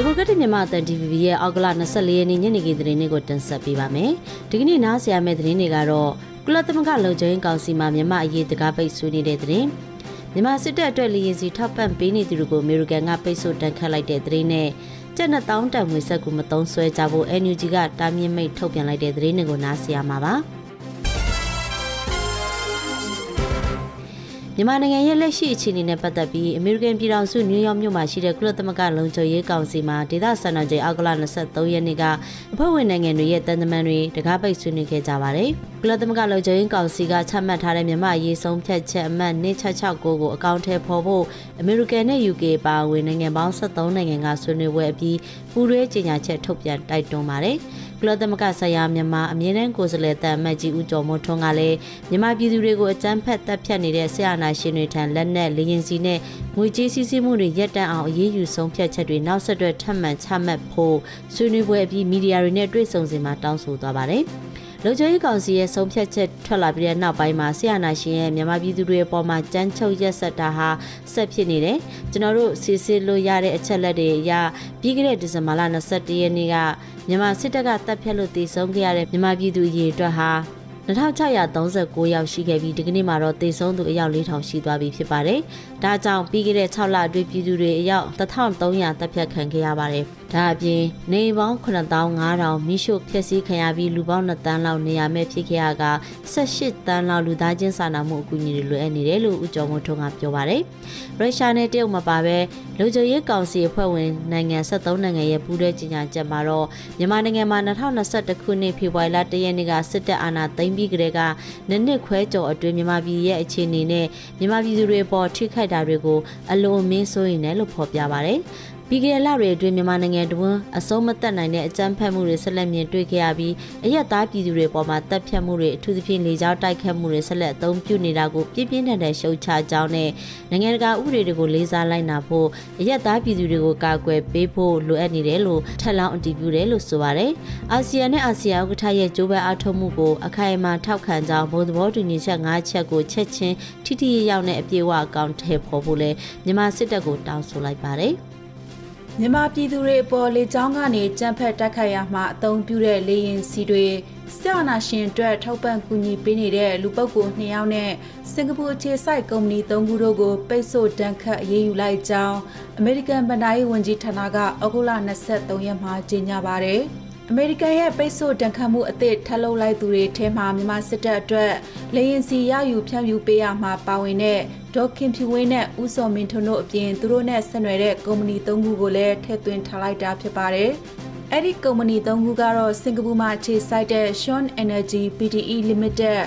[0.00, 4.10] ဒီမိုကရက်တစ်မြန်မာအသံ DVB ရဲ့အောက်ကလ24ရက်နေ့ညနေခင်းသတင်းတွေကိုတင်ဆက်ပေးပါမယ်။
[4.50, 6.12] ဒီကနေ့နားဆရာမယ့်သတင်းတွေကတော့
[6.44, 9.66] ကုလသမဂ္ဂလုံခြုံရေးကောင်စီမှမြန်မာအရေးတကားပိတ်ဆွေးနေတဲ့သတင်း။
[10.32, 14.68] မြန်မာစစ်တပ်အတွက်လေရင်စီထောက်ပံ့ပေးနေသူတွေကိုအမေရိကန်ကပိတ်ဆို့တန်ခတ်လိုက်တဲ့သတင်းနဲ့
[15.16, 20.34] ကျပ်နှစ်တောင်းတန်ငွေဆက်ကူမသုံးဆွဲကြဖို့ NUG ကတားမြစ်မိတ်ထုတ်ပြန်လိုက်တဲ့သတင်းတွေကိုနားဆရာမှာပါ။
[24.60, 31.08] မြန်မာနိုင်ငံရဲ့လက်ရှိအခြေအနေနဲ့ပတ်သက်ပြီးအမေရိကန်ပြည်ထောင်စုနယူးယောက်မြို့မှာရှိတဲ့ကုလသမဂ္ဂလုံခြုံရေးကောင်စီမှာဒေသစံတော်ချိန်အောက်ကလ
[31.42, 32.04] 23ရက်နေ့က
[32.52, 41.24] အဖွဲ့ဝင်နိုင်ငံတွေရဲ့တန်တမန်တွေတကားပိတ်ဆွေးနွေးခဲ့ကြပါတယ်။ကုလသမဂ္ဂလုံခြုံရေးကောင်စီကချမှတ်ထားတဲ့မြန်မာအရေးဆုံးဖြတ်ချက်အမှတ်266ကိုအကောင့်ထဲပေါ်ဖို့
[41.60, 45.18] အမေရိကန်နဲ့ UK ပါဝင်နိုင်ငံပေါင်း73နိုင်ငံကဆွေးနွေးပွဲအပြီး
[45.52, 47.56] ပူးတွဲကြေညာချက်ထုတ်ပြန်တိုက်တွန်းပါတယ်။
[48.00, 51.76] ကုလသမဂ္ဂဆိုင်ရာမြန်မာအမြဲတမ်းကိုယ်စားလှယ်တန်အမတ်ကြီးဦးကျော်မိုးထွန်းကလည်း
[52.10, 56.18] မြန်မာပြည်သူတွေကိုအကြမ်းဖက်တပ်ဖြတ်နေတဲ့ဆရာနာရှင်တွေထံလက်နက်လေရင်စီနဲ့
[56.56, 60.96] ငွေကြေးစည်းစိမ်မှုတွေရပ်တန့်အောင်အရေးယူဆုံးဖြတ်ချက်တွေနောက်ဆက်တွဲထပ်မံချမှတ်ဖို့
[61.34, 64.24] ဆွေးနွေးပွဲအပြီးမီဒီယာတွေနဲ့တွေ့ဆုံစဉ်မှာတောင်းဆိုသွားပါတယ်။
[64.84, 70.68] လုံခြုံရေးကောင်စီရဲ့ဆုံးဖြတ်ချက်ထွက်လာပြီးတဲ့နောက်ပိုင်းမှာဆီယနာရှင်ရဲ့မြန်မာပြည်သူတွေအပေါ်မှာကြမ်းချုပ်ရက်စက်တာဟာ
[71.12, 71.78] ဆက်ဖြစ်နေတယ်
[72.12, 74.32] ကျွန်တော်တို့စီစစ်လို့ရတဲ့အချက်လက်တွေအရ
[74.80, 75.62] ပြီးခဲ့တဲ့ဒီဇင်ဘာလ
[75.92, 76.56] 21ရက်နေ့က
[77.08, 80.57] မြန်မာစစ်တပ်ကတပ်ဖြတ်လို့တည်ဆုံးခဲ့ရတဲ့မြန်မာပြည်သူအရေးအတွက်ဟာ
[80.88, 85.40] 2639ယောက်ရှိခဲ့ပြီးဒီကနေ့မှာတော့သေဆုံးသူအယောက်4000ရှိသွားပြီဖြစ်ပါတယ်။
[85.82, 95.84] ဒါကြောင့်ပြီးခဲ့တဲ့6လအတွင်းပြည်သူတွေအယောက်1300တပ်ဖြတ်ခံခဲ့ရပါတယ်။ဒါအပြင်နေပေါင်း9500မိရှုဖျက်ဆီးခံရပြီးလူပေါင်း2တန်းလောက်နေရာမဲ့ဖြစ်ခဲ့ရက
[96.34, 100.62] 18တန်းလောက်လူသားချင်းစာနာမှုအကူအညီတွေလိုအပ်နေတယ်လို့ဦးကျော်မိုးထွန်းကပြောပါတယ်။
[101.18, 102.36] ရုရှားနဲ့တရုတ်မှာပါပဲ
[102.78, 106.66] လူကြရေးကောင်စီအဖွဲ့ဝင်နိုင်ငံ73နိုင်ငံရဲ့ပူးတွဲကြီးညာချက်မှာတော့
[106.98, 111.20] မြန်မာနိုင်ငံမှာ2021ခုနှစ်ဖေဖော်ဝါရီလ1ရက်နေ့ကစစ်တပ်အာဏာသိမ်းပြီးကတည်းက
[111.68, 114.06] နှစ်နှစ်ခွဲကျော်အတွင်းမြန်မာပြည်ရဲ့အခြေအနေနဲ့
[114.38, 116.18] မြန်မာပြည်သူတွေပေါ်ထိခိုက်တာတွေကို
[116.52, 118.38] အလွန်အမင်းစိုးရိမ်တယ်လို့ဖော်ပြပါတယ်။
[118.90, 130.10] ပြီးခဲ့တဲ့လတွေအတွင်းမြန်မာနိုင်ငံတွင်းအစုံမသက်နိုင်တဲ့အကြမ်းဖက်မှုတွေဆက်လက်မြင်တွေ့ခဲ့ရပြီးအရက်သားပြည်သူတွေပေါ်မှာတပ်ဖြတ်မှုတွေအထူးသဖြင့်လေကြောင်းတိုက်ခတ်မှုတွေဆက်လက်အသုံးပြုနေတာကိုပြင်းပြင်းထန်ထန်ရှုတ်ချကြောင်းနဲ့
[130.50, 132.46] နိုင်ငံတကာဥပဒေတွေကိုလေးစားလိုက်နာဖို့
[132.80, 137.30] အရက်သားပြည်သူတွေကိုကာကွယ်ပေးဖို့လိုအပ်နေတယ်လို့ထပ်လောင်းအတည်ပြုတယ်လို့ဆိုပါတယ်။
[137.72, 143.54] အာဆီယံနဲ့အာဆီယံဥက္ကဋ္ဌရဲ့ကြိုးပမ်းအားထုတ်မှုကိုအခိုင်အမာထောက်ခံကြောင်းဘုံသဘောတူညီချက်၅ချက်ကိုချက်ချင်း
[143.84, 146.10] ထိထိရောက်တဲ့အပြည့်အဝအကောင့်ထဲပေါ်ဖို့လဲ
[146.44, 148.14] မြန်မာစစ်တပ်ကိုတောင်းဆိုလိုက်ပါတယ်။
[149.20, 153.86] မြန်မာပြည်သူတွေအပေါ်လေကြောင်းကနေကြမ်းဖက်တိုက်ခိုက်ရမှအသုံးပြုတဲ့လေရင်စီတွေ
[154.38, 157.90] စစ်အာဏာရှင်အတွက်ထောက်ပံ့ကူညီပေးနေတဲ့လူပုဂ္ဂိုလ်2ယောက်နဲ့
[158.32, 162.38] စင်ကာပူအခြေစိုက်ကုမ္ပဏီ3ခုတို့ကိုပိတ်ဆို့တန်းခတ်အရေးယူလိုက်ကြောင်း
[162.78, 164.90] အမေရိကန်ဗဏ္ဍာရေးဝန်ကြီးဌာနကဩဂုတ်လ
[165.28, 166.82] 23ရက်မှာကြေညာပါတယ်။
[167.30, 171.52] အမေရိကန်ရဲ့ပိတ်ဆို့တန်ခတ်မှုအသစ်ထပ်လုပ်လိုက်သူတွေထဲမှာမြန်မာစစ်တပ်အတွက်
[171.94, 174.40] လေရင်စီရယူဖြန့်ဖြူပေးရမှာပါဝင်တဲ့
[174.74, 180.70] ဒေါက်ခင်ဖြူဝင်းနဲ့ဦးစောမင်းထွန်းတို့အပြင်သူတို့နဲ့ဆက်နွယ်တဲ့ကုမ္ပဏီ၃ခုကိုလည်းထည့်သွင်းထားလိုက်တာဖြစ်ပါတယ်။
[181.32, 186.20] အဲ့ဒီကုမ္ပဏီ၃ခုကတော့စင်ကာပူမှာအခြေစိုက်တဲ့ Sean Energy PTE Limited,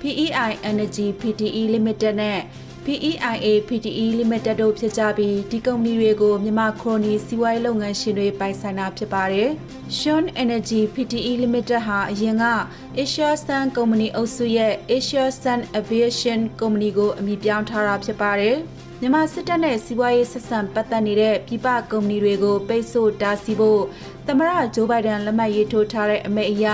[0.00, 2.40] PEI Energy PTE Limited နဲ့
[2.86, 9.48] PEIA PTE Limited တို့ဖြစ်ကြပြီးဒီကုမ္ပဏီတွေကိုမြန်မာခရိုနီစီးပွားရေးလုပ်ငန်းရှင်တွေပိုင်ဆိုင်တာဖြစ်ပါတယ်။
[9.98, 12.44] Sean Energy PTE Limited ဟာအရင်က
[13.02, 18.56] Asia Sun ကုမ္ပဏီအုပ်စုရဲ့ Asia Sun Aviation ကုမ္ပဏီကိုအမည်ပြောင်းထားတာဖြစ်ပါတယ်။
[19.00, 23.82] မြန်မာစစ်တပ်နဲ့စီးပွားရေးဆက်ဆံပတ်သက်နေတဲ့ပြည်ပကုမ္ပဏီတွေကိုပိတ်ဆို့တားဆီးဖို့
[24.26, 26.66] သမရဂျိုးဘိုင်ဒန်လက်မှတ်ရေးထိုးထားတဲ့အမိန့်အရ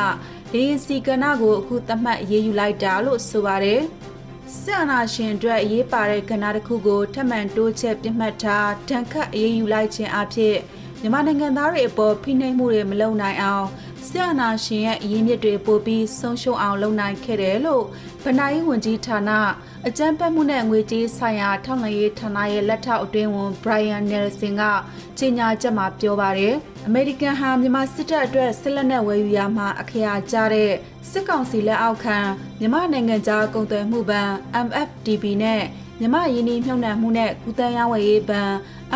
[0.53, 3.83] ဒေးစီကနာကိုအခုသတ်မှတ်အရေးယူလိုက်တာလို့ဆိုပါတယ်။
[4.61, 10.57] စစ်အာဏာရှင်အတွက်အရေးပါတဲ့ကဏ္ဍတစ်ခုကိုထပ်မံတိုးချဲ့ပြတ်မှတ်ထားတန်ခတ်အရေးယူလိုက်ခြင်းအဖြစ်
[11.01, 13.67] မြန်မာနိုင်ငံသားတွေအပေါ်ဖိနှိပ်မှုတွေမလုပ်နိုင်အောင်
[14.15, 17.85] စစ်အာဏာရှင်ရဲ့အရင်းမြစ်တွေပို့ပြီးဆုံးရှုံးအောင်လုပ်နိုင်ခဲ့တယ်လို့
[18.25, 19.31] ဗဏ္ဍာရေးဝန်ကြီးဌာန
[19.87, 24.63] အကြံပတ်မှုနဲ့ငွေကြေးဆိုင်ရာထောက်လှမ်းရေးဌာနရဲ့လက်ထောက်အတွင်းဝန် Brian Nelson က
[25.19, 26.55] ကြေညာချက်မှာပြောပါတယ်။
[26.87, 30.73] အမေရိကန်ဟာမြန်မာစစ်တပ်အတွက်စစ်လက်နက်ဝယ်ယူရမှာအခရာကျတဲ့
[31.11, 32.19] စစ်ကောင်စီလက်အောက်ခံ
[32.59, 34.31] မြန်မာနိုင်ငံသားကုန်သွယ်မှုဘဏ်
[34.67, 35.63] MFTB နဲ့
[35.99, 38.51] မြန်မာယင်းနှိမ့်မြှုပ်နှံမှုနဲ့ကုသရေးဝယ်ရေးဘဏ်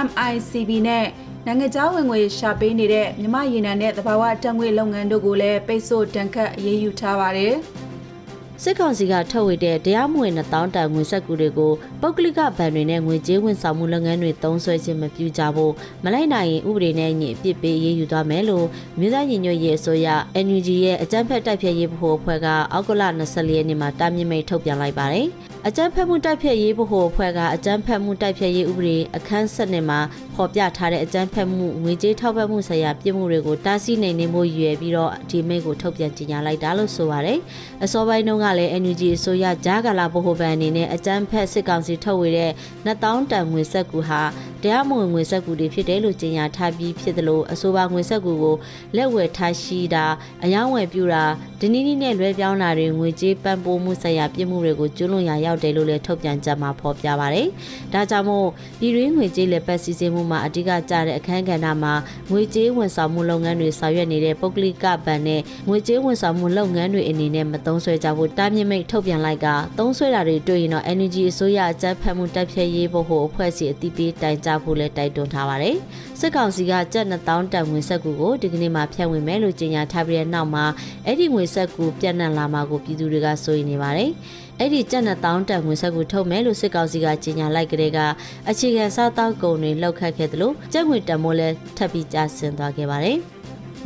[0.07, 1.07] MICB နဲ့
[1.49, 7.55] နိုင်ငံခြားဝင်ငွေရှာပေးနေတဲ့မြမရေနံနဲ့သဘာဝတံငွေလုပ်ငန်းတို့ကိုလည်းပိတ်ဆို့တန်ခတ်အရေးယူထားပါတယ်။
[8.63, 15.73] စစ်ကောင်စီကထုတ်ဝေတဲ့တရားမဝင်1000တန်ငွေဆက်ကူတွေကိုပုဂ္ဂလိကဗန်တွေနဲ့ငွေကြေးဝန်ဆောင်မှုလုပ်ငန်းတွေသုံးစွဲခြင်းမပြုကြဖို့
[16.05, 18.67] မလိုက်နိုင်ရင်ဥပဒေနဲ့ညှိအပြစ်ပေးရေးယူသွားမယ်လို့
[18.99, 20.09] မြို့သားညီညွတ်ရေးအစိုးရ
[20.47, 25.29] NUG ရဲ့အကြမ်းဖက်တိုက်ဖျက်ရေးဗဟိုအဖွဲ့ကအောက်ကလ24ရက်နေ့မှာတာမြင့်မိတ်ထုတ်ပြန်လိုက်ပါတယ်။
[25.69, 30.01] အကြမ်းဖက်မှုတိုက်ဖျက်ရေးဗဟိုအဖွဲ့ကအကြမ်းဖက်မှုတိုက်ဖျက်ရေးဥပဒေအခန်း7နှစ်မှာ
[30.35, 37.39] ဖော်ပြထားတဲ့အကြမ်းဖက်မှုငွေကြေးထောက်ပံ့မှုဆိုင်ရာပြည်မှုတွေကိုတားဆီးနိုင်နေမှုရည်ပြီးတော့ဒီမိတ်ကိုထုတ်ပြန်ကြေညာလိုက်တာလို့ဆိုပါတယ်။
[37.85, 42.53] အစောပိုင်းတုန်းကလည်း NUG အစိုးရဂျာကာလာဗဟိုဘဏ်အနေနဲ့အကြမ်းဖက်စစ်ကောင်စီထုတ်ဝေတဲ့
[42.87, 44.23] 2000တန်ငွေဆက်ကူဟာ
[44.63, 48.57] တရားမဝင်ငွေဆက်ကူတွေဖြစ်တယ်လို့ကြေညာထားပြီးဖြစ်တယ်လို့အဆိုပါငွေဆက်ကူကို
[48.97, 50.05] လက်ဝယ်ထားရှိတာ
[50.45, 51.25] အယောင်းဝယ်ပြူတာ
[51.61, 57.47] ဒနီနီနဲ့လွဲပြောင်းတာတွေငွေကြေးပံ့ပိုးမှုဆိုင်ရာပြစ်မှုတွေကိုကျွလွန်ရာရောက်တယ်လို့လည်းထုတ်ပြန်ကြမှာဖော်ပြပါတယ်။
[57.93, 58.47] ဒါကြောင့်မို့
[58.79, 61.95] ပြည်တွင်းငွေကြေးလက်ပတ်စီစဉ်မှုမှာအဓိကကျတဲ့အခန်းကဏ္ဍမှာ
[62.31, 69.47] ငွေကြေးဝန်ဆောင်မှုလုပ်ငန်းတွေဆောင်ရွက်နေတဲ့ပုဂ္ဂလိကဘဏ်နဲ့ငွေကြေးဝန်ဆောင်မှုလုပ်ငန်းတွေအနေနဲ့မသုံးဆွဲကြဖို့တားမြစ်မိတ်ထုတ်ပြန်လိုက်က
[69.79, 75.77] သုံးဆွဲတာတွေတွေ့ရင်တော့ energy အစိုးရအကြမ်းဖက်မှုတပ်ဖြတ်ရေးဖို့ဟိုအဖွဲ့အစည်းအတိပေးတိုင်ကြားဖို့လည်းတိုက်တွန်းထားပါတယ်။
[76.21, 80.65] စစ်ကောင်စီကကြက်2000တန်ငွေဆက်ကူကိုဒီကနေ့မှဖြတ်ဝင်မယ်လို့ကြေညာထားပြီးတဲ့နောက်မှာ
[81.07, 84.11] အဲ့ဒီငွေဆက်ကူပြန့်နှံ့လာမှာကိုပြည်သူတွေကစိုးရိမ်နေပါတယ်။
[84.61, 87.99] အဲ့ဒီကြက်2000တန်ငွေဆက်ကူထုတ်မယ်လို့စစ်ကောင်စီကကြေညာလိုက်ကြတဲ့က
[88.51, 93.19] အခြေခံစားတောက်ကုန်တွေလောက်ခတ်ခဲ့တယ်လို့ကြက်ငွေတန်မိုးလည်းထပ်ပြီးကျဆင်းသွားခဲ့ပါတယ်။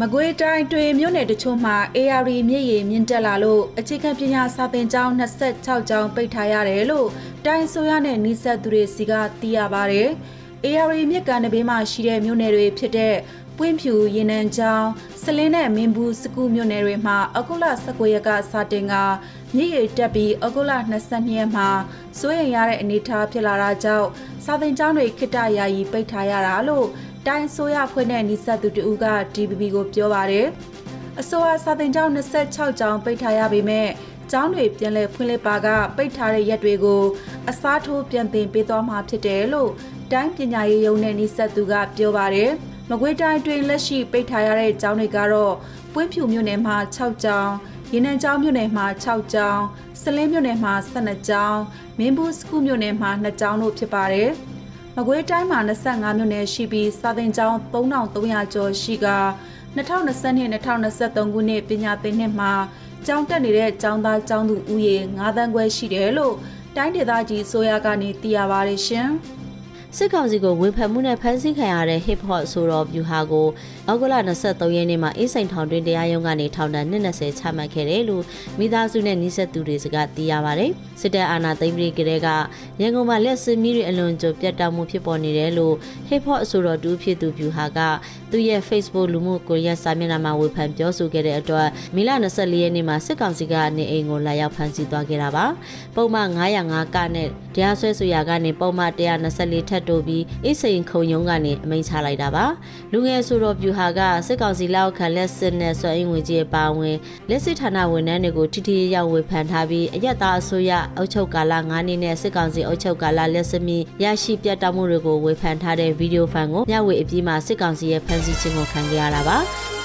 [0.00, 7.08] မကွေးတိုင်းတွင်မြို့နယ်တချို့မှာ AR မြစ်ရည်မြင့်တက်လာလို့အခြေခံပညာစာသင်ကျောင်း26ကျောင်းပိတ်ထားရတယ်လို့
[7.46, 10.08] တိုင်းဆိုရနဲ့နှိဆက်သူတွေစီကသိရပါတယ်။
[10.68, 13.14] AR မြစ်ကန်တဘေးမှာရှိတဲ့မြို့နယ်တွေဖြစ်တဲ့
[13.58, 14.88] ပွင့်ဖြူရင်နံကျောင်း
[15.22, 18.94] စလင်းနဲ့မင်းဘူးစကူမြို့နယ်တွေမှာအကုလ19ရက်ကစာတင်က
[19.56, 20.72] မြစ်ရည်တက်ပြီးအကုလ
[21.02, 21.68] 22ရက်မှာ
[22.18, 24.08] စိုးရိမ်ရတဲ့အနေအထားဖြစ်လာတာကြောင့်
[24.44, 26.86] စာသင်ကျောင်းတွေခိတ္တယာယီပိတ်ထားရတာလို့
[27.26, 30.46] တိုင်းဆိုရဖွဲ့နဲ့နှိဆက်သူတူက DPP ကိုပြောပါတယ်။
[31.20, 33.88] အစိုးရစာသင်ကျောင်း26ကျောင်းပိတ်ထားရပေမဲ့
[34.32, 37.02] ကျောင်းတွေပြန်လည်ဖွင့်လှစ်ပါကပိတ်ထားတဲ့ရက်တွေကို
[37.48, 39.70] အစားထိုးပြန်သင်ပေးသွားမှာဖြစ်တယ်လို့
[40.12, 42.50] တိုင်းပညာရေးရုံးနဲ့နှိဆက်သူကပြောပါတယ်။
[42.90, 45.54] မကွေးတိုင်းတွင်လက်ရှိပိတ်ထားရတဲ့ကျောင်းတွေကတော့
[45.94, 47.54] ပွင့်ဖြူမြို့နယ်မှာ6ကျောင်း
[47.92, 49.62] ရင်းနှံကျောင်းမြို့နယ်မှာ6ကျောင်း
[50.02, 51.60] စလင်းမြို့နယ်မှာ12ကျောင်း
[51.98, 54.30] မင်းဘူးစကူမြို့နယ်မှာ2ကျောင်းတို့ဖြစ်ပါတယ်။
[54.96, 59.08] မကွေးတိုင်းမှာ25မြို့နယ်ရှိပြီးစာသင်ကျောင်း3300ကျော်ရှိက
[59.76, 62.52] 2020-2023ခုနှစ်ပညာသင်နှစ်မှာ
[63.06, 66.34] ကျောင်းတက်နေတဲ့ကျောင်းသားကျောင်းသူဦးရေ9တန်းခွဲရှိတယ်လို့
[66.76, 69.08] တိုင်းဒေသကြီးဆိုရကနေသိရပါတယ်ရှင်။
[69.98, 73.48] စစ်ကောင်စီကိုဝေဖန်မှုနဲ့ဖမ်းဆီးခံရတဲ့ hip hop ဆိုတော့ view ဟာကို
[73.86, 78.24] အောက်ကလ23ရက်နေ့မှာအင်းစိန်ထောင်တွင်တရားရုံးကနေထောင်ဒဏ်20ချမှတ်ခဲ့တယ်လို့
[78.58, 80.70] မိသားစုနဲ့နှိဆက်သူတွေစကသိရပါတယ်။
[81.00, 82.28] စစ်တပ်အာဏာသိမ်းပြီးကတည်းက
[82.80, 85.74] ရန်ကုန်မှာလက်စမီးတွေအလွန်ကြပြတ်တောက်မှုဖြစ်ပေါ်နေတယ်လို့
[86.08, 87.78] hip hop ဆိုတော့တူဖြစ်သူ view ဟာက
[88.30, 95.46] သူ့ရဲ့ Facebook လူမှုကွန်ရက်စာမျက်နှာမှာဝေဖန်ပြောဆိုခဲ့တဲ့အတွက်မေလ24ရက်နေ့မှာစစ်ကောင်စီကနေအိမ်ကိုလာရောက်ဖမ်းဆီးသွားခဲ့တာပါ။
[95.96, 102.44] ပုံမှန်905ကနဲ့တရားစွဲဆိုရာကနေပုံမှန်124ထပ်တိုးပြီးအိစိန်ခုံယုံကနေအမိန့်ချလိုက်တာပါ
[102.92, 106.96] လူငယ်ဆိုတော်ပြူဟာကစစ်ကောင်စီလက်အောက်ခံလက်စစ်နဲ့ဆွဲအင်ဝင်ကြီးပါဝင်
[107.28, 119.79] လက်စစ်ဌာနဝန်ထမ်းတွေကိုထိထိရောက်ဝေဖန်ထားပြီးအရက်သားအစိုးရအုပ်ချုပ်ကာလ9နှစ်နဲ့စစ်ကောင်စီအုပ်ချုပ်ကာလလက်စမီရရှိပြတ်တောက်မှုတွေကိုဝေဖန်ထားတဲ့ဗီဒီယိုဖိုင်ကိုမျှဝေအပြီးမှာစစ်ကောင်စီရဲ့ဖမ်းဆီးခြင်းကိုခံခဲ့ရတာပါ